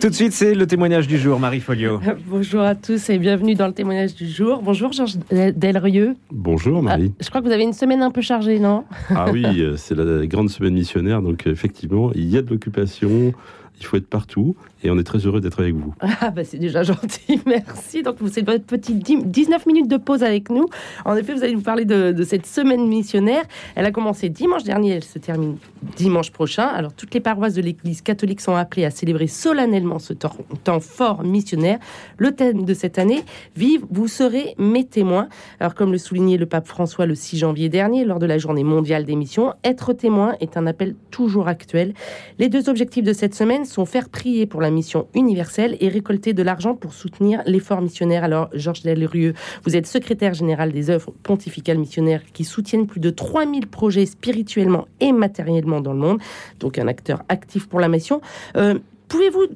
[0.00, 2.00] Tout de suite, c'est le témoignage du jour, Marie Folio.
[2.26, 4.62] Bonjour à tous et bienvenue dans le témoignage du jour.
[4.62, 6.16] Bonjour Georges Delrieux.
[6.30, 7.12] Bonjour Marie.
[7.12, 8.84] Ah, je crois que vous avez une semaine un peu chargée, non?
[9.10, 13.34] Ah oui, euh, c'est la grande semaine missionnaire, donc effectivement, il y a de l'occupation,
[13.78, 15.94] il faut être partout et on est très heureux d'être avec vous.
[16.00, 18.02] Ah bah c'est déjà gentil, merci.
[18.02, 20.66] Donc c'est votre petite 19 minutes de pause avec nous.
[21.04, 23.42] En effet, vous allez nous parler de, cette semaine missionnaire.
[23.74, 25.56] Elle a commencé dimanche dernier, elle se termine
[25.96, 26.66] dimanche prochain.
[26.66, 31.22] Alors toutes les paroisses de l'Église catholique sont appelées à célébrer solennellement ce temps fort
[31.22, 31.78] missionnaire.
[32.16, 33.22] Le thème de cette année,
[33.56, 35.28] Vive, vous serez mes témoins.
[35.58, 38.64] Alors comme le soulignait le pape François le 6 janvier dernier lors de la journée
[38.64, 41.94] mondiale des missions, être témoin est un appel toujours actuel.
[42.38, 46.32] Les deux objectifs de cette semaine sont faire prier pour la mission universelle et récolter
[46.32, 48.24] de l'argent pour soutenir l'effort missionnaire.
[48.24, 49.34] Alors, Georges Delrieux,
[49.64, 54.86] vous êtes secrétaire général des œuvres pontificales missionnaires qui soutiennent plus de 3000 projets spirituellement
[55.00, 56.18] et matériellement dans le monde,
[56.58, 58.20] donc un acteur actif pour la mission.
[58.56, 59.46] Euh, pouvez-vous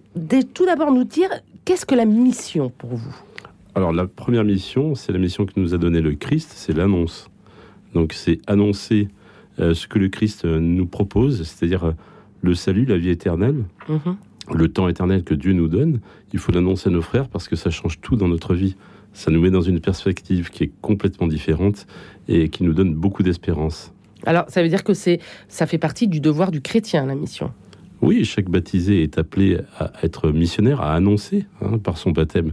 [0.54, 1.30] tout d'abord nous dire
[1.64, 3.16] qu'est-ce que la mission pour vous?
[3.74, 7.28] Alors, la première mission, c'est la mission que nous a donnée le Christ, c'est l'annonce.
[7.92, 9.08] Donc, c'est annoncer
[9.58, 11.94] euh, ce que le Christ euh, nous propose, c'est-à-dire
[12.44, 14.16] le salut, la vie éternelle, mhm.
[14.52, 16.00] Le temps éternel que Dieu nous donne,
[16.32, 18.76] il faut l'annoncer à nos frères parce que ça change tout dans notre vie.
[19.12, 21.86] Ça nous met dans une perspective qui est complètement différente
[22.28, 23.92] et qui nous donne beaucoup d'espérance.
[24.26, 27.52] Alors, ça veut dire que c'est, ça fait partie du devoir du chrétien, la mission.
[28.02, 32.52] Oui, chaque baptisé est appelé à être missionnaire, à annoncer hein, par son baptême.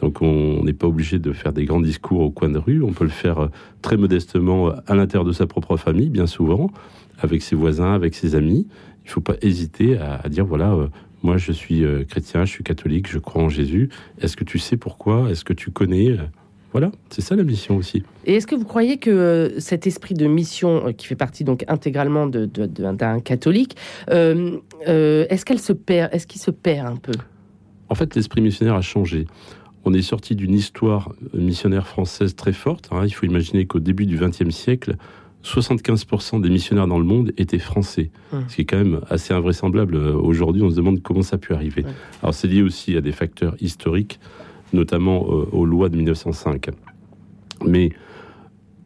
[0.00, 2.92] Donc on n'est pas obligé de faire des grands discours au coin de rue, on
[2.92, 3.48] peut le faire euh,
[3.80, 6.70] très modestement à l'intérieur de sa propre famille, bien souvent,
[7.18, 8.66] avec ses voisins, avec ses amis
[9.04, 10.88] il ne faut pas hésiter à, dire voilà, euh,
[11.24, 13.88] moi je suis euh, chrétien, je suis catholique, je crois en Jésus.
[14.20, 15.30] Est-ce que tu sais pourquoi?
[15.30, 16.10] Est-ce que tu connais?
[16.10, 16.18] Euh,
[16.72, 18.02] voilà, c'est ça la mission aussi.
[18.26, 22.26] Et est-ce que vous croyez que cet esprit de mission, qui fait partie donc intégralement
[22.26, 23.76] d'un catholique,
[24.08, 27.12] est-ce qu'elle se perd Est-ce qu'il se perd un peu?
[27.88, 29.28] En fait, l'esprit missionnaire a changé.
[29.84, 32.88] On est sorti d'une histoire missionnaire française très forte.
[32.90, 33.02] Hein.
[33.04, 34.96] Il faut imaginer qu'au début du XXe siècle,
[35.44, 38.10] 75% des missionnaires dans le monde étaient français,
[38.48, 39.94] ce qui est quand même assez invraisemblable.
[39.94, 41.84] Euh, aujourd'hui, on se demande comment ça peut arriver.
[42.22, 44.18] Alors c'est lié aussi à des facteurs historiques,
[44.72, 46.70] notamment euh, aux lois de 1905.
[47.66, 47.90] Mais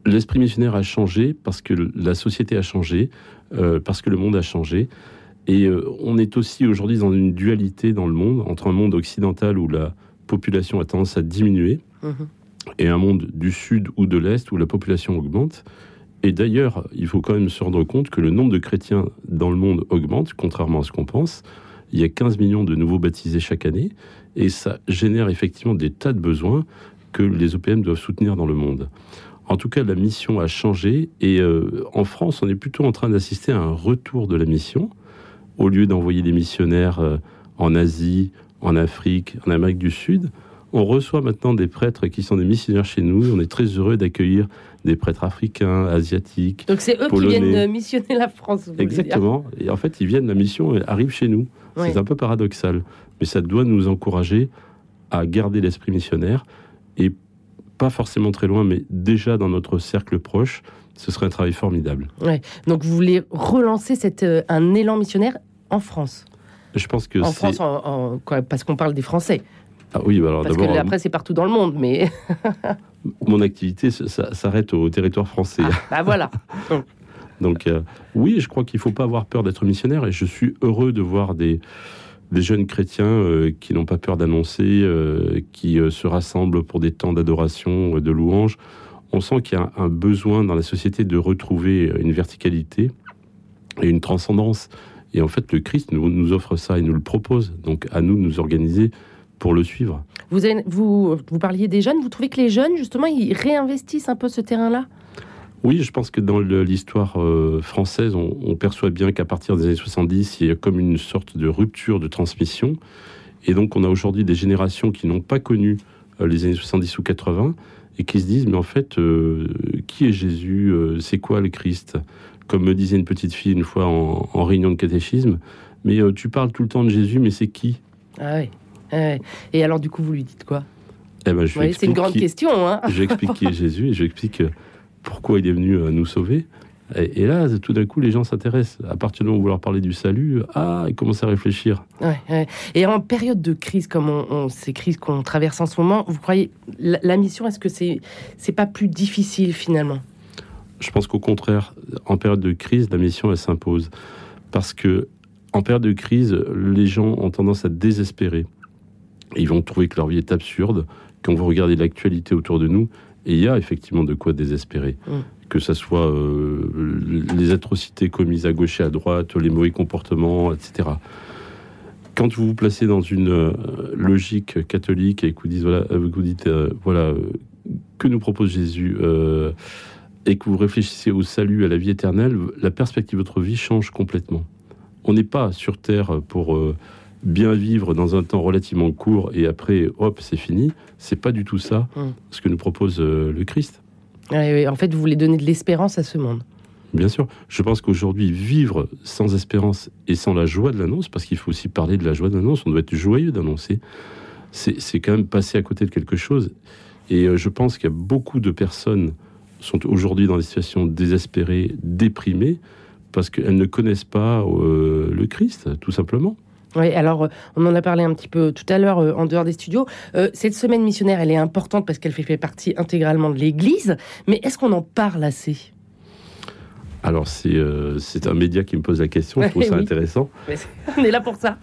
[0.05, 3.11] l'esprit missionnaire a changé parce que la société a changé,
[3.55, 4.89] euh, parce que le monde a changé.
[5.47, 5.67] Et
[6.01, 9.67] on est aussi aujourd'hui dans une dualité dans le monde, entre un monde occidental où
[9.67, 9.95] la
[10.27, 12.15] population a tendance à diminuer, hum.
[12.79, 15.65] et un monde du sud ou de l'est où la population augmente.
[16.23, 19.51] Et d'ailleurs, il faut quand même se rendre compte que le nombre de chrétiens dans
[19.51, 21.43] le monde augmente, contrairement à ce qu'on pense.
[21.93, 23.91] Il y a 15 millions de nouveaux baptisés chaque année,
[24.37, 26.67] et ça génère effectivement des tas de besoins
[27.13, 28.91] que les OPM doivent soutenir dans le monde.
[29.47, 32.93] En tout cas, la mission a changé, et euh, en France, on est plutôt en
[32.93, 34.91] train d'assister à un retour de la mission.
[35.57, 37.17] Au lieu d'envoyer des missionnaires euh,
[37.57, 40.31] en Asie, en Afrique, en Amérique du Sud,
[40.73, 43.35] on reçoit maintenant des prêtres qui sont des missionnaires chez nous.
[43.35, 44.49] On est très heureux d'accueillir
[44.85, 46.67] des prêtres africains, asiatiques.
[46.69, 48.71] Donc c'est eux qui viennent missionner la France.
[48.79, 49.45] Exactement.
[49.59, 51.47] Et en fait, ils viennent, la mission arrive chez nous.
[51.77, 52.83] C'est un peu paradoxal.
[53.21, 54.49] Mais ça doit nous encourager
[55.11, 56.45] à garder l'esprit missionnaire
[56.97, 57.13] et
[57.79, 60.63] pas forcément très loin, mais déjà dans notre cercle proche,
[60.97, 62.09] ce serait un travail formidable.
[62.21, 62.41] Ouais.
[62.67, 65.39] Donc vous voulez relancer cette, euh, un élan missionnaire
[65.71, 66.25] en France?
[66.75, 67.59] Je pense que en France,
[68.49, 69.43] parce qu'on parle des Français.
[69.95, 72.11] Ah oui, bah alors Parce que après, c'est partout dans le monde, mais.
[73.27, 75.63] Mon activité s'arrête au territoire français.
[75.67, 76.31] Ah, bah voilà.
[77.41, 77.81] Donc, euh,
[78.15, 80.93] oui, je crois qu'il ne faut pas avoir peur d'être missionnaire et je suis heureux
[80.93, 81.61] de voir des,
[82.33, 86.91] des jeunes chrétiens euh, qui n'ont pas peur d'annoncer, euh, qui se rassemblent pour des
[86.91, 88.57] temps d'adoration, de louange.
[89.13, 92.91] On sent qu'il y a un besoin dans la société de retrouver une verticalité
[93.81, 94.69] et une transcendance.
[95.15, 97.55] Et en fait, le Christ nous, nous offre ça, il nous le propose.
[97.63, 98.91] Donc, à nous de nous organiser
[99.39, 100.03] pour le suivre.
[100.31, 104.17] Vous, vous, vous parliez des jeunes, vous trouvez que les jeunes, justement, ils réinvestissent un
[104.17, 104.87] peu ce terrain-là?
[105.65, 109.75] Oui, je pense que dans l'histoire euh, française, on, perçoit bien qu'à partir des années
[109.75, 112.75] 70, il y a comme une sorte de rupture de transmission.
[113.47, 115.79] Et donc, on a aujourd'hui des générations qui n'ont pas connu
[116.21, 117.55] euh, les années 70 ou 80
[117.99, 119.49] et qui se disent, mais en fait, euh,
[119.89, 121.99] qui est Jésus C'est quoi le Christ?
[122.47, 125.39] Comme me disait une petite fille une fois en, en réunion de catéchisme,
[125.85, 127.81] mais tu parles tout le temps de Jésus, mais c'est qui?
[128.21, 128.51] Ah oui.
[128.93, 130.65] Et alors, du coup, vous lui dites quoi?
[131.27, 132.51] Eh ben, C'est une grande question.
[132.67, 134.51] Hein J'explique qui est Jésus et j'explique euh,
[135.03, 136.47] pourquoi il est venu euh, nous sauver.
[136.95, 138.79] Et, là, tout d'un coup, les gens s'intéressent.
[138.89, 141.85] À partir du moment où vous leur parlez du salut, ah, ils commencent à réfléchir.
[142.75, 146.19] Et en période de crise, comme on, ces crises qu'on traverse en ce moment, vous
[146.19, 148.01] croyez la, mission, est-ce que c'est
[148.39, 149.99] c'est pas plus difficile finalement?
[150.81, 151.75] Je pense qu'au contraire,
[152.07, 153.91] en période de crise, la mission elle s'impose
[154.51, 155.09] parce que
[155.53, 158.47] En période de crise, les gens ont tendance à désespérer.
[159.37, 160.87] Ils vont trouver que leur vie est absurde.
[161.23, 162.89] Quand vous regardez l'actualité autour de nous,
[163.27, 164.97] et il y a effectivement de quoi désespérer.
[165.07, 165.13] Mm.
[165.49, 170.53] Que ce soit euh, les atrocités commises à gauche et à droite, les mauvais comportements,
[170.53, 170.89] etc.
[172.15, 173.53] Quand vous vous placez dans une euh,
[173.95, 176.49] logique catholique et que vous dites, voilà, euh, vous dites,
[176.83, 177.15] voilà
[177.99, 178.97] que nous propose Jésus,
[180.25, 183.57] et que vous réfléchissez au salut, à la vie éternelle, la perspective de votre vie
[183.57, 184.45] change complètement.
[185.05, 186.59] On n'est pas sur Terre pour
[187.23, 190.73] bien vivre dans un temps relativement court et après, hop, c'est fini.
[190.99, 192.01] C'est pas du tout ça Mm.
[192.31, 193.83] ce que nous propose euh, le Christ.
[194.31, 196.43] Ouais, En fait, vous voulez donner de l'espérance à ce monde.
[196.95, 201.25] Bien sûr, je pense qu'aujourd'hui, vivre sans espérance et sans la joie de l'annonce, parce
[201.27, 203.79] qu'il faut aussi parler de la joie de l'annonce, on doit être joyeux d'annoncer,
[204.53, 206.51] c'est c'est quand même passer à côté de quelque chose.
[207.11, 209.13] Et euh, je pense qu'il y a beaucoup de personnes
[209.61, 212.59] sont aujourd'hui dans des situations désespérées, déprimées,
[213.13, 216.37] parce qu'elles ne connaissent pas euh, le Christ, tout simplement.
[216.77, 219.27] Oui, alors euh, on en a parlé un petit peu tout à l'heure euh, en
[219.27, 219.87] dehors des studios.
[220.15, 223.97] Euh, cette semaine missionnaire, elle est importante parce qu'elle fait, fait partie intégralement de l'Église.
[224.27, 225.57] Mais est-ce qu'on en parle assez?
[227.03, 229.83] Alors c'est euh, c'est un média qui me pose la question, je trouve ça Oui.
[229.83, 230.29] intéressant.
[230.49, 230.57] Mais
[230.99, 231.57] On est là pour ça.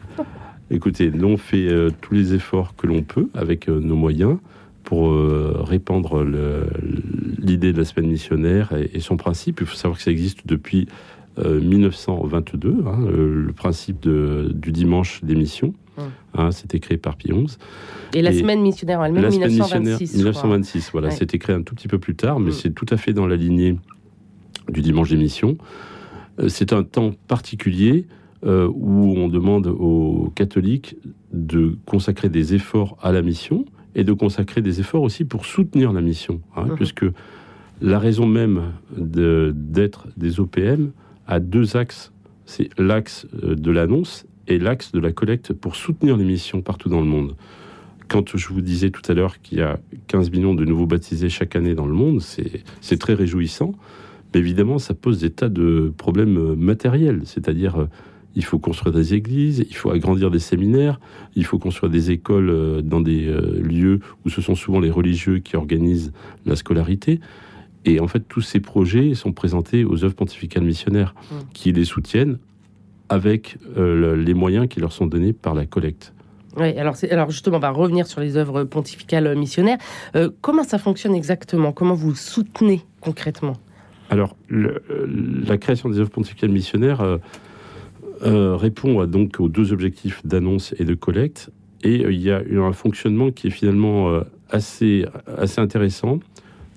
[0.72, 1.68] Écoutez, nous on fait
[2.02, 4.38] tous les efforts que l'on peut avec nos moyens
[4.84, 5.14] pour
[5.68, 6.24] répandre
[7.38, 9.60] l'idée de la semaine missionnaire et, et son principe.
[9.62, 10.88] Il faut savoir que ça existe depuis
[11.38, 15.74] 1922, hein, euh, le principe de- du dimanche d'émission.
[15.98, 16.04] Hum.
[16.34, 17.58] Hein, C'était créé par XI.
[18.14, 20.02] Et la Et semaine missionnaire elle-même, La semaine 1926.
[20.02, 20.48] missionnaire, je crois.
[20.50, 21.14] 1926, voilà, Ouais.
[21.16, 22.54] c'était créé un tout petit peu plus tard, mais Mm.
[22.54, 23.78] c'est tout à fait dans la lignée
[24.70, 25.58] du dimanche d'émission.
[26.40, 28.08] Euh, C'est un temps particulier
[28.44, 30.98] euh, où on demande aux catholiques
[31.34, 33.66] de consacrer des efforts à la mission
[33.96, 36.76] et de consacrer des efforts aussi pour soutenir la mission, hein, Mhm.
[36.76, 37.06] puisque
[37.82, 40.92] la raison même de- d'être des OPM
[41.28, 42.12] a deux axes.
[42.46, 46.90] C'est l'axe euh, de l'annonce et l'axe de la collecte pour soutenir les missions partout
[46.90, 47.36] dans le monde.
[48.08, 51.30] Quand je vous disais tout à l'heure qu'il y a 15 millions de nouveaux baptisés
[51.30, 53.74] chaque année dans le monde, c'est très réjouissant.
[54.34, 57.22] Mais évidemment, ça pose des tas de problèmes euh, matériels.
[57.24, 57.90] C'est-à-dire, euh,
[58.36, 61.00] il faut construire des églises, il faut agrandir des séminaires,
[61.36, 65.56] il faut construire des écoles dans des lieux où ce sont souvent les religieux qui
[65.56, 66.12] organisent
[66.46, 67.22] la scolarité.
[67.86, 71.36] Et en fait, tous ces projets sont présentés aux œuvres pontificales missionnaires Mm.
[71.54, 72.40] qui les soutiennent
[73.10, 76.12] avec euh, le- les moyens qui leur sont donnés par la collecte.
[76.58, 79.78] Oui, alors, alors justement, on va revenir sur les œuvres pontificales euh, missionnaires.
[80.16, 81.72] Euh, comment ça fonctionne exactement?
[81.72, 83.54] Comment vous soutenez concrètement?
[84.10, 84.82] Alors, le-
[85.48, 90.86] la création des œuvres pontificales missionnaires euh, répond à, donc aux deux objectifs d'annonce et
[90.86, 91.52] de collecte.
[91.84, 95.06] Et il y a un fonctionnement qui est finalement assez,
[95.38, 96.20] assez intéressant.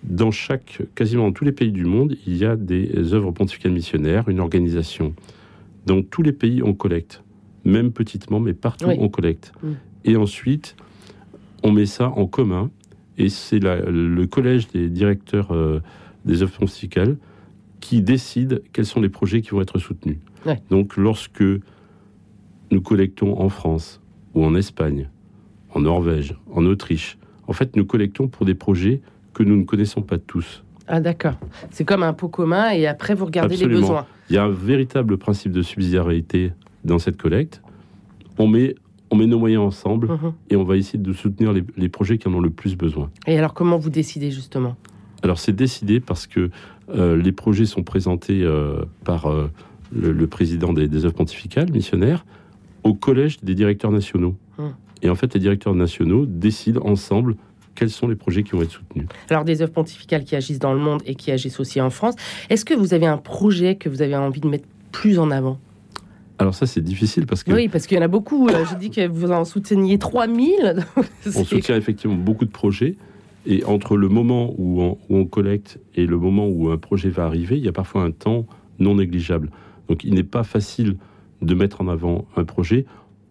[0.04, 3.72] Dans chaque, quasiment dans tous les pays du monde, il y a des œuvres pontificales
[3.72, 5.14] missionnaires, une organisation.
[5.86, 7.22] Dans tous les pays, on collecte,
[7.64, 8.96] même petitement, mais partout, Oui.
[8.98, 9.52] on collecte.
[9.62, 9.68] Mm.
[10.04, 10.76] Et ensuite,
[11.62, 12.70] on met ça en commun.
[13.16, 15.80] Et c'est le collège des directeurs euh,
[16.24, 17.16] des œuvres pontificales
[17.80, 20.18] qui décide quels sont les projets qui vont être soutenus.
[20.46, 20.60] Ouais.
[20.70, 24.00] Donc, lorsque nous collectons en France
[24.34, 25.08] ou en Espagne,
[25.74, 27.18] en Norvège, en Autriche,
[27.48, 29.00] en fait, nous collectons pour des projets
[29.38, 30.64] que nous ne connaissons pas tous.
[30.88, 31.34] Ah d'accord.
[31.70, 33.76] C'est comme un pot commun et après vous regardez Absolument.
[33.76, 34.06] les besoins.
[34.30, 36.52] Il y a un véritable principe de subsidiarité
[36.84, 37.62] dans cette collecte.
[38.38, 38.74] On met,
[39.10, 40.32] on met nos moyens ensemble Mhm.
[40.50, 43.10] et on va essayer de soutenir les, les projets qui en ont le plus besoin.
[43.28, 44.74] Et alors comment vous décidez justement?
[45.22, 46.50] Alors c'est décidé parce que
[46.94, 49.48] euh, les projets sont présentés euh, par euh,
[49.92, 52.24] le, le président des, des œuvres pontificales missionnaires
[52.82, 54.34] au collège des directeurs nationaux.
[54.58, 54.72] Hum.
[55.02, 57.36] Et en fait, les directeurs nationaux décident ensemble
[57.78, 59.06] quels sont les projets qui vont être soutenus.
[59.30, 62.14] Alors des œuvres pontificales qui agissent dans le monde et qui agissent aussi en France.
[62.50, 65.60] Est-ce que vous avez un projet que vous avez envie de mettre plus en avant?
[66.40, 68.48] Alors ça, c'est difficile parce que Oui, parce qu'il y en a beaucoup.
[68.48, 70.86] Euh, J'ai dit que vous en souteniez 3000.
[71.36, 72.96] on soutient effectivement beaucoup de projets.
[73.46, 77.10] Et entre le moment où on, où on collecte et le moment où un projet
[77.10, 78.44] va arriver, il y a parfois un temps
[78.80, 79.50] non négligeable.
[79.88, 80.96] Donc il n'est pas facile
[81.42, 82.86] de mettre en avant un projet.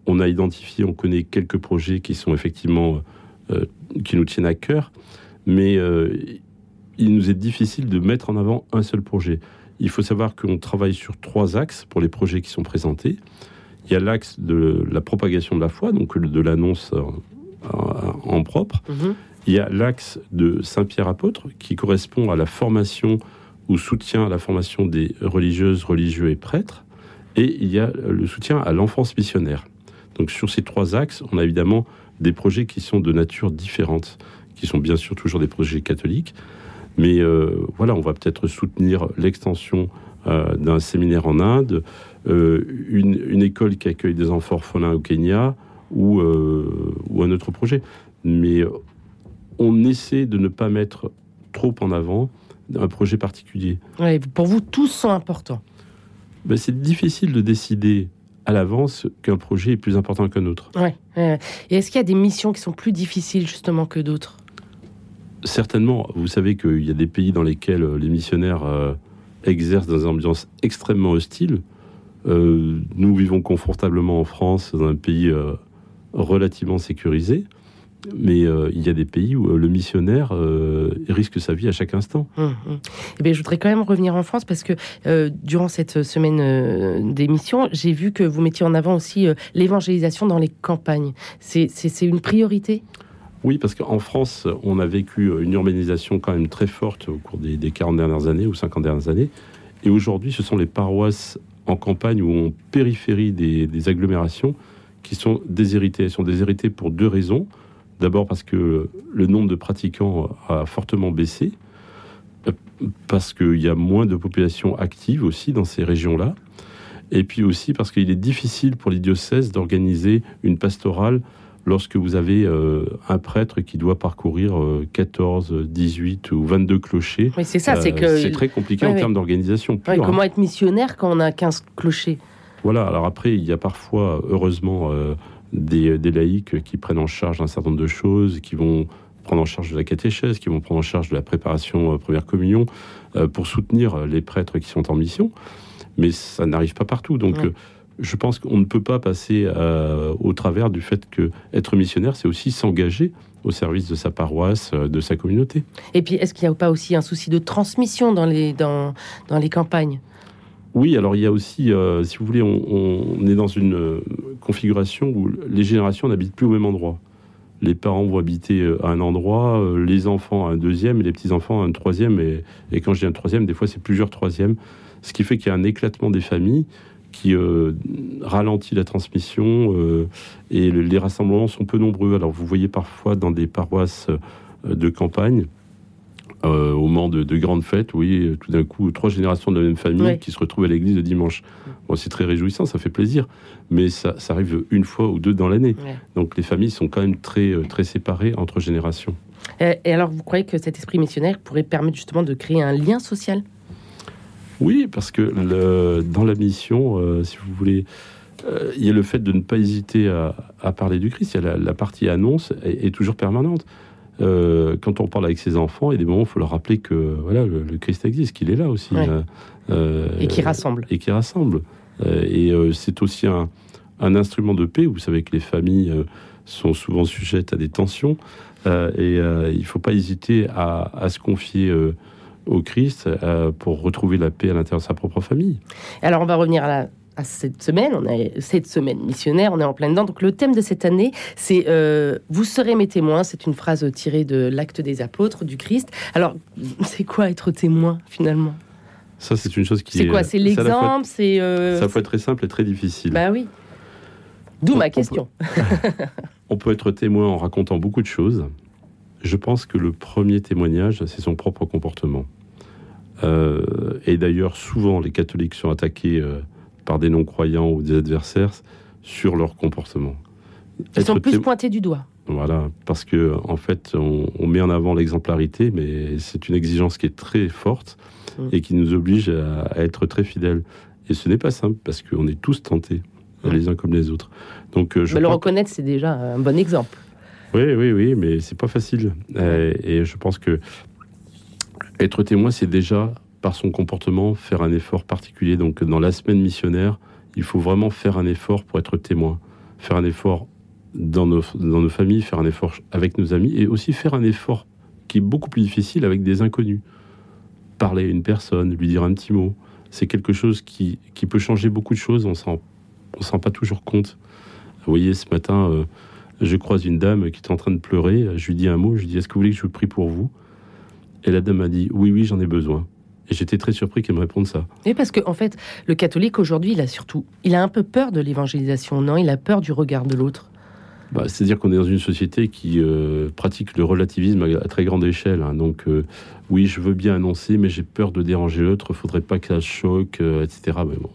[0.05, 2.99] On a identifié, on connaît quelques projets qui sont effectivement euh,
[4.03, 4.91] qui nous tiennent à cœur,
[5.45, 6.13] mais euh,
[6.97, 9.39] il nous est difficile de mettre en avant un seul projet.
[9.79, 13.17] Il faut savoir qu'on travaille sur trois axes pour les projets qui sont présentés.
[13.85, 17.01] Il y a l'axe de la propagation de la foi, donc de l'annonce euh,
[17.63, 18.81] en propre.
[18.89, 19.15] Mhm.
[19.45, 23.19] Il y a l'axe de Saint-Pierre apôtre qui correspond à la formation
[23.69, 26.83] ou soutien à la formation des religieuses, religieux et prêtres.
[27.37, 29.65] Et il y a le soutien à l'enfance missionnaire.
[30.15, 31.85] Donc sur ces trois axes, on a évidemment
[32.19, 34.17] des projets qui sont de nature différente,
[34.55, 36.33] qui sont bien sûr toujours des projets catholiques.
[36.97, 39.89] Mais euh, voilà, on va peut-être soutenir l'extension
[40.25, 41.83] d'un séminaire en Inde,
[42.25, 45.55] une, une, école qui accueille des enfants orphelins au Kenya
[45.89, 47.81] ou, ou un autre projet.
[48.25, 48.61] Mais
[49.57, 51.11] on essaie de ne pas mettre
[51.53, 52.29] trop en avant
[52.75, 53.79] un projet particulier.
[54.33, 55.61] pour vous, tous sont importants.
[56.45, 58.09] Ben, c'est difficile de décider
[58.47, 60.71] à l'avance qu'un projet est plus important qu'un autre.
[60.75, 60.95] Ouais,
[61.69, 64.37] Et est-ce qu'il y a des missions qui sont plus difficiles justement que d'autres?
[65.43, 66.09] Certainement.
[66.15, 68.93] Vous savez qu'il y a des pays dans lesquels euh, les missionnaires euh,
[69.43, 71.61] exercent dans une ambiance extrêmement hostile.
[72.25, 75.31] Euh, nous vivons confortablement en France, dans un pays
[76.13, 77.43] relativement sécurisé.
[78.15, 81.67] Mais euh, il y a des pays où euh, le missionnaire euh, risque sa vie
[81.67, 82.27] à chaque instant.
[82.37, 82.79] Hum, hum.
[83.19, 84.73] Eh bien, je voudrais quand même revenir en France parce que
[85.43, 90.47] durant cette semaine d'émission, j'ai vu que vous mettiez en avant aussi l'évangélisation dans les
[90.47, 91.13] campagnes.
[91.39, 92.83] C'est une priorité?
[93.43, 97.39] Oui, parce qu'en France, on a vécu une urbanisation quand même très forte au cours
[97.39, 99.29] des, 40 dernières années ou 50 dernières années.
[99.83, 104.55] Et aujourd'hui, ce sont les paroisses en campagne ou en périphérie des, des agglomérations
[105.03, 106.03] qui sont déshéritées.
[106.03, 107.47] Elles sont déshéritées pour deux raisons.
[107.99, 111.53] D'abord parce que le nombre de pratiquants a fortement baissé,
[113.07, 116.35] parce qu'il y a moins de population active aussi dans ces régions-là,
[117.11, 121.21] et puis aussi parce qu'il est difficile pour les diocèses d'organiser une pastorale
[121.65, 124.53] lorsque vous avez euh, un prêtre qui doit parcourir
[124.93, 127.31] 14, euh, 18 ou 22 clochers.
[127.37, 128.17] Oui, c'est ça, c'est euh, que...
[128.17, 129.79] C'est très compliqué en termes d'organisation.
[129.85, 132.17] comment être missionnaire quand on a 15 clochers?
[132.63, 134.91] Voilà, alors après, il y a parfois, heureusement,
[135.53, 138.87] des, laïcs qui prennent en charge un certain nombre de choses, qui vont
[139.23, 141.97] prendre en charge de la catéchèse, qui vont prendre en charge de la préparation euh,
[141.97, 142.65] première communion,
[143.15, 145.31] euh, pour soutenir les prêtres qui sont en mission.
[145.97, 147.17] Mais ça n'arrive pas partout.
[147.17, 147.53] Donc, euh,
[147.99, 149.47] je pense qu'on ne peut pas passer
[150.19, 153.11] au travers du fait que être missionnaire, c'est aussi s'engager
[153.43, 155.63] au service de sa paroisse, de sa communauté.
[155.95, 158.93] Et puis, est-ce qu'il n'y a pas aussi un souci de transmission dans les, dans,
[159.29, 159.99] dans les campagnes?
[160.77, 163.99] Oui, alors il y a aussi, euh, si vous voulez, on, est dans une euh,
[164.39, 166.99] configuration où les générations n'habitent plus au même endroit.
[167.63, 171.11] Les parents vont habiter euh, à un endroit, les enfants à un deuxième et les
[171.11, 172.19] petits-enfants à un troisième.
[172.19, 174.55] Et, quand je dis un troisième, des fois c'est plusieurs troisièmes.
[175.01, 176.67] Ce qui fait qu'il y a un éclatement des familles
[177.11, 177.35] qui
[178.21, 179.73] ralentit la transmission
[180.51, 182.13] et les rassemblements sont peu nombreux.
[182.13, 184.07] Alors vous voyez parfois dans des paroisses
[184.67, 185.45] de campagne,
[186.45, 189.75] euh, au moment de, grandes fêtes, oui, tout d'un coup, trois générations de la même
[189.75, 191.41] famille qui se retrouvent à l'église le dimanche.
[191.87, 193.27] Bon, c'est très réjouissant, ça fait plaisir,
[193.71, 195.75] mais ça, arrive une fois ou deux dans l'année.
[196.15, 199.15] Donc les familles sont quand même très, euh, très séparées entre générations.
[199.59, 202.99] Et, alors, vous croyez que cet esprit missionnaire pourrait permettre justement de créer un lien
[202.99, 203.41] social?
[204.59, 207.85] Oui, parce que le, dans la mission, euh, si vous voulez,
[208.77, 211.33] il y a le fait de ne pas hésiter à, parler du Christ.
[211.33, 213.65] Il y a la, partie annonce est toujours permanente.
[214.21, 216.39] Euh, quand on parle avec ses enfants, il y a des moments où il faut
[216.39, 218.95] leur rappeler que voilà, le, Christ existe, qu'il est là aussi.
[218.95, 219.21] Euh,
[219.69, 220.85] euh, et qui rassemble.
[220.89, 221.61] Et qui rassemble.
[222.05, 223.49] et c'est aussi un,
[223.99, 224.85] instrument de paix.
[224.85, 225.93] Vous savez que les familles
[226.45, 228.17] sont souvent sujettes à des tensions.
[228.65, 231.73] et il ne faut pas hésiter à, à se confier
[232.45, 233.09] au Christ
[233.59, 235.59] pour retrouver la paix à l'intérieur de sa propre famille.
[236.01, 237.91] Alors on va revenir à la à cette semaine.
[237.93, 240.05] On a cette semaine missionnaire, on est en plein dedans.
[240.05, 243.23] Donc le thème de cette année, c'est euh, Vous serez mes témoins.
[243.23, 245.91] C'est une phrase tirée de l'acte des apôtres du Christ.
[246.13, 246.35] Alors,
[246.85, 248.53] c'est quoi être témoin finalement?
[249.19, 249.97] Ça, c'est une chose qui.
[249.97, 250.23] C'est quoi?
[250.23, 251.05] C'est l'exemple?
[251.05, 251.41] C'est.
[251.41, 253.11] Euh, ça peut être très simple et très difficile.
[253.11, 253.47] Bah oui.
[254.61, 255.27] D'où ma question.
[256.49, 258.45] on peut être témoin en racontant beaucoup de choses.
[259.23, 262.25] Je pense que le premier témoignage, c'est son propre comportement.
[263.23, 266.23] Euh, et d'ailleurs, souvent, les catholiques sont attaqués
[266.87, 268.51] par des non-croyants ou des adversaires
[269.03, 270.15] sur leur comportement.
[270.95, 272.05] Ils sont plus pointés du doigt.
[272.27, 277.05] Voilà, parce que en fait, on, met en avant l'exemplarité, mais c'est une exigence qui
[277.05, 277.97] est très forte
[278.39, 278.43] mmh.
[278.53, 280.63] et qui nous oblige à, être très fidèles.
[281.09, 283.01] Et ce n'est pas simple parce qu'on est tous tentés,
[283.43, 283.49] mmh.
[283.49, 284.29] les uns comme les autres.
[284.71, 286.97] Donc, euh, je mais le reconnaître, c'est déjà un bon exemple.
[287.53, 289.13] Oui, oui, oui, mais c'est pas facile.
[289.35, 290.59] et je pense que
[291.99, 293.13] être témoin, c'est déjà
[293.47, 295.55] par son comportement, faire un effort particulier.
[295.55, 296.99] Donc dans la semaine missionnaire,
[297.37, 299.39] il faut vraiment faire un effort pour être témoin,
[299.77, 300.47] faire un effort
[300.93, 304.23] dans nos, dans nos familles, faire un effort avec nos amis et aussi faire un
[304.23, 304.67] effort
[305.07, 306.81] qui est beaucoup plus difficile avec des inconnus.
[307.77, 309.55] Parler à une personne, lui dire un petit mot,
[309.91, 312.57] c'est quelque chose qui, qui, peut changer beaucoup de choses, on ne
[313.17, 314.17] on s'en pas toujours compte.
[314.79, 315.85] Vous voyez, ce matin, euh,
[316.41, 318.97] je croise une dame qui est en train de pleurer, je lui dis un mot,
[318.97, 320.29] je lui dis, est-ce que vous voulez que je prie pour vous?
[321.23, 322.85] Et la dame m'a dit, oui, oui, j'en ai besoin.
[323.29, 324.65] Et j'étais très surpris qu'elle me réponde ça.
[324.85, 327.83] Oui, parce qu'en en fait, le catholique aujourd'hui, il a surtout, il a un peu
[327.83, 329.17] peur de l'évangélisation, non?
[329.17, 330.49] Il a peur du regard de l'autre.
[331.11, 335.03] bah, C'est-à-dire qu'on est dans une société qui euh, pratique le relativisme à, très grande
[335.03, 335.41] échelle.
[335.41, 335.53] Hein.
[335.53, 336.05] donc, euh,
[336.49, 338.87] oui, je veux bien annoncer, mais j'ai peur de déranger l'autre.
[338.89, 340.77] Il faudrait pas que ça choque, euh, etc.
[340.89, 341.09] Mais bon,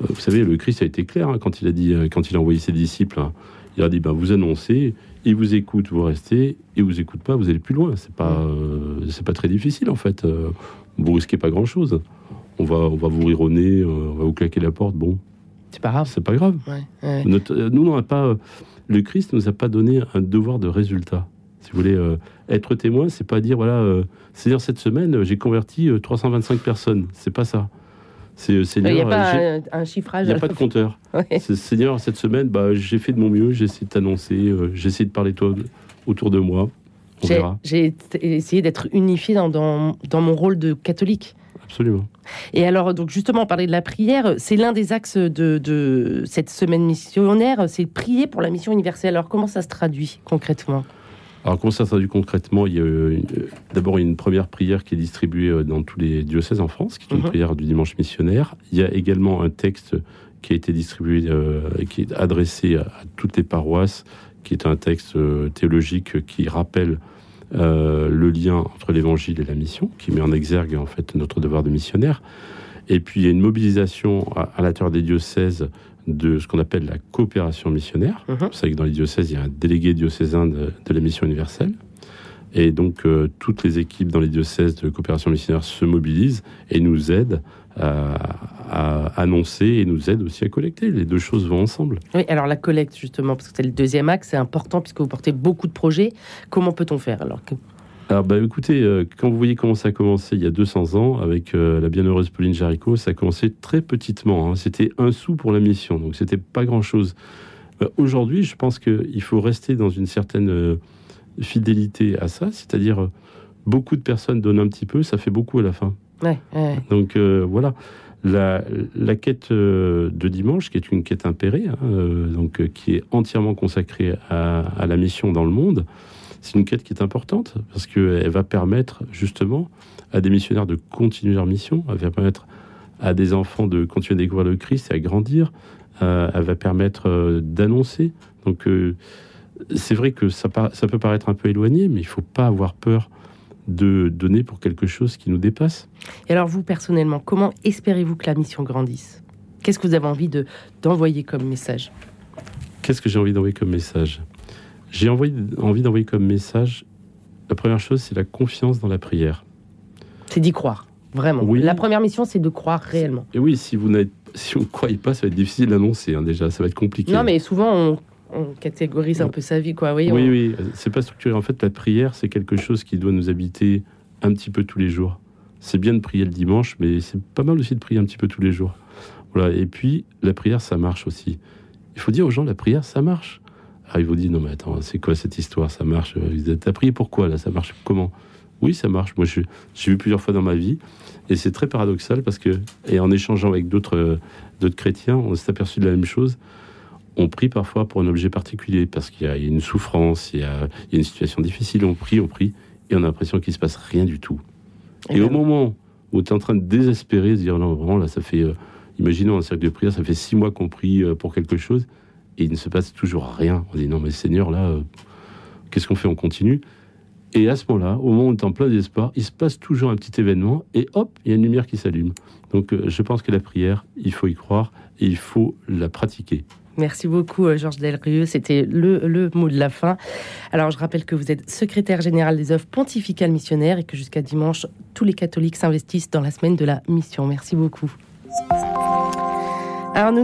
[0.00, 2.40] vous savez, le Christ a été clair hein, quand il a dit, quand il a
[2.40, 3.18] envoyé ses disciples.
[3.18, 3.32] Hein.
[3.76, 4.94] il a dit, ben, vous annoncez,
[5.26, 7.96] il vous écoute, vous restez, et vous écoute pas, vous allez plus loin.
[7.96, 8.42] C'est pas,
[9.10, 10.26] c'est pas très difficile en fait.
[10.98, 12.00] vous risquez pas grand-chose.
[12.58, 14.94] On va, on va vous rire au nez, on va vous claquer la porte.
[14.94, 15.18] Bon,
[15.70, 16.08] c'est pas grave.
[16.08, 16.56] C'est pas grave.
[17.02, 18.36] nous, on n'a pas
[18.88, 21.26] le Christ nous a pas donné un devoir de résultat.
[21.60, 22.16] Si vous voulez euh,
[22.48, 27.06] être témoin, c'est pas dire voilà, euh, Seigneur cette semaine j'ai converti 325 euh, personnes.
[27.12, 27.68] C'est pas ça.
[28.36, 28.92] C'est Seigneur.
[28.92, 30.26] Il n'y a pas un, chiffrage.
[30.26, 30.98] Il n'y a pas de compteur.
[31.38, 35.06] Seigneur cette semaine, bah, j'ai fait de mon mieux, j'ai essayé de t'annoncer, j'ai essayé
[35.06, 35.54] de parler toi
[36.06, 36.68] autour de moi.
[37.64, 41.34] J'ai essayé d'être unifié dans, dans, dans mon rôle de catholique.
[41.64, 42.04] Absolument.
[42.52, 46.84] Et alors, donc justement, parler de la prière, c'est l'un des axes de, cette semaine
[46.84, 49.16] missionnaire, c'est prier pour la mission universelle.
[49.16, 50.84] Alors, comment ça se traduit concrètement?
[51.46, 52.66] Alors, comment ça se traduit concrètement?
[52.66, 53.20] Il y a euh,
[53.72, 57.06] d'abord une première prière qui est distribuée euh, dans tous les diocèses en France, qui
[57.08, 57.28] est une mhm.
[57.28, 58.56] prière du dimanche missionnaire.
[58.72, 59.96] Il y a également un texte
[60.42, 62.86] qui a été distribué, euh, qui est adressé à,
[63.16, 64.04] toutes les paroisses,
[64.42, 65.16] qui est un texte
[65.54, 66.98] théologique qui rappelle
[67.54, 71.38] euh, le lien entre l'évangile et la mission, qui met en exergue en fait notre
[71.38, 72.20] devoir de missionnaire.
[72.88, 75.68] Et puis il y a une mobilisation à, l'intérieur des diocèses
[76.06, 78.24] de ce qu'on appelle la coopération missionnaire.
[78.28, 78.36] Mhm.
[78.36, 81.26] Vous savez que dans les diocèses, il y a un délégué diocésain de, la mission
[81.26, 81.72] universelle.
[82.54, 86.80] Et donc euh, toutes les équipes dans les diocèses de coopération missionnaire se mobilisent et
[86.80, 87.42] nous aident
[87.78, 88.14] à,
[88.70, 90.90] à, annoncer et nous aident aussi à collecter.
[90.90, 91.98] Les deux choses vont ensemble.
[92.14, 95.08] Oui, alors la collecte, justement, parce que c'est le deuxième axe, c'est important puisque vous
[95.08, 96.12] portez beaucoup de projets.
[96.50, 97.54] Comment peut-on faire alors que...
[98.08, 100.94] Alors, bah, écoutez, euh, quand vous voyez comment ça a commencé il y a 200
[100.94, 104.50] ans avec euh, la bienheureuse Pauline Jaricot, ça a commencé très petitement.
[104.50, 104.54] Hein.
[104.54, 107.16] C'était un sou pour la mission, donc c'était pas grand-chose.
[107.82, 110.78] Euh, aujourd'hui, je pense qu'il faut rester dans une certaine
[111.40, 113.10] fidélité à ça, c'est-à-dire
[113.66, 115.94] beaucoup de personnes donnent un petit peu, ça fait beaucoup à la fin.
[116.22, 116.38] Ouais,
[116.88, 117.74] Donc voilà.
[118.24, 118.62] La,
[119.20, 121.76] quête de dimanche, qui est une quête impérée, hein,
[122.28, 125.84] donc qui est entièrement consacrée à, la mission dans le monde,
[126.46, 129.68] c'est une quête qui est importante parce qu'elle va permettre justement
[130.12, 132.46] à des missionnaires de continuer leur mission, elle va permettre
[133.00, 135.52] à des enfants de continuer à découvrir le Christ et à grandir,
[136.00, 138.12] elle va permettre d'annoncer.
[138.44, 138.66] Donc
[139.74, 142.46] c'est vrai que ça, ça peut paraître un peu éloigné, mais il ne faut pas
[142.46, 143.10] avoir peur
[143.68, 145.88] de donner pour quelque chose qui nous dépasse.
[146.28, 149.24] Et alors vous, personnellement, comment espérez-vous que la mission grandisse?
[149.62, 150.46] Qu'est-ce que vous avez envie de,
[150.82, 151.90] d'envoyer comme message?
[152.82, 154.20] Qu'est-ce que j'ai envie d'envoyer comme message?
[154.90, 156.84] J'ai envie, envie d'envoyer comme message,
[157.48, 159.44] la première chose, c'est la confiance dans la prière.
[160.26, 161.42] C'est d'y croire, vraiment.
[161.42, 161.62] Oui.
[161.62, 163.26] La première mission, c'est de croire réellement.
[163.34, 166.14] Et oui, si vous, n'êtes, si vous ne croyez pas, ça va être difficile d'annoncer,
[166.14, 167.12] hein, déjà, ça va être compliqué.
[167.12, 167.98] Non, mais souvent, on
[168.32, 169.94] on catégorise un peu sa vie, quoi.
[169.94, 170.56] Oui, oui, oui.
[170.74, 171.34] c'est pas structuré.
[171.34, 173.82] En fait, la prière, c'est quelque chose qui doit nous habiter
[174.22, 175.20] un petit peu tous les jours.
[175.60, 178.16] C'est bien de prier le dimanche, mais c'est pas mal aussi de prier un petit
[178.16, 178.74] peu tous les jours.
[179.32, 179.54] Voilà.
[179.54, 181.38] Et puis, la prière, ça marche aussi.
[181.94, 183.40] Il faut dire aux gens, la prière, ça marche.
[183.90, 185.70] Ah, ils vous disent, non, mais attends, c'est quoi cette histoire?
[185.70, 186.16] Ça marche.
[186.60, 187.38] T'as prié pourquoi, là?
[187.38, 188.10] Ça marche comment?
[188.62, 189.14] Oui, ça marche.
[189.16, 190.78] Moi, j'ai vu plusieurs fois dans ma vie.
[191.28, 194.18] Et c'est très paradoxal parce que, et en échangeant avec d'autres
[194.76, 196.38] chrétiens, on s'est aperçu de la même chose
[197.16, 200.44] on prie parfois pour un objet particulier parce qu'il y a une souffrance, il y
[200.44, 202.52] a, une situation difficile, on prie, on prie,
[202.90, 204.40] et on a l'impression qu'il se passe rien du tout.
[205.10, 205.74] Et, au moment
[206.12, 208.52] où tu es en train de désespérer, se dire non, vraiment, là, ça fait, euh,
[208.98, 211.86] imaginons un cercle de prière, ça fait six mois qu'on prie euh, pour quelque chose,
[212.38, 213.64] et il ne se passe toujours rien.
[213.72, 214.80] On dit non, mais Seigneur, là, euh,
[215.70, 216.08] qu'est-ce qu'on fait?
[216.08, 216.60] On continue.
[217.34, 219.58] Et à ce moment-là, au moment où tu es en plein désespoir, il se passe
[219.58, 222.12] toujours un petit événement, et hop, il y a une lumière qui s'allume.
[222.52, 226.44] Donc je pense que la prière, il faut y croire, et il faut la pratiquer.
[226.76, 228.26] Merci beaucoup, euh, Georges Delrieux.
[228.26, 229.96] C'était le, mot de la fin.
[230.52, 234.20] Alors, je rappelle que vous êtes secrétaire général des œuvres pontificales missionnaires et que jusqu'à
[234.20, 237.26] dimanche, tous les catholiques s'investissent dans la semaine de la mission.
[237.26, 237.90] Merci beaucoup.
[239.94, 240.14] Alors, nous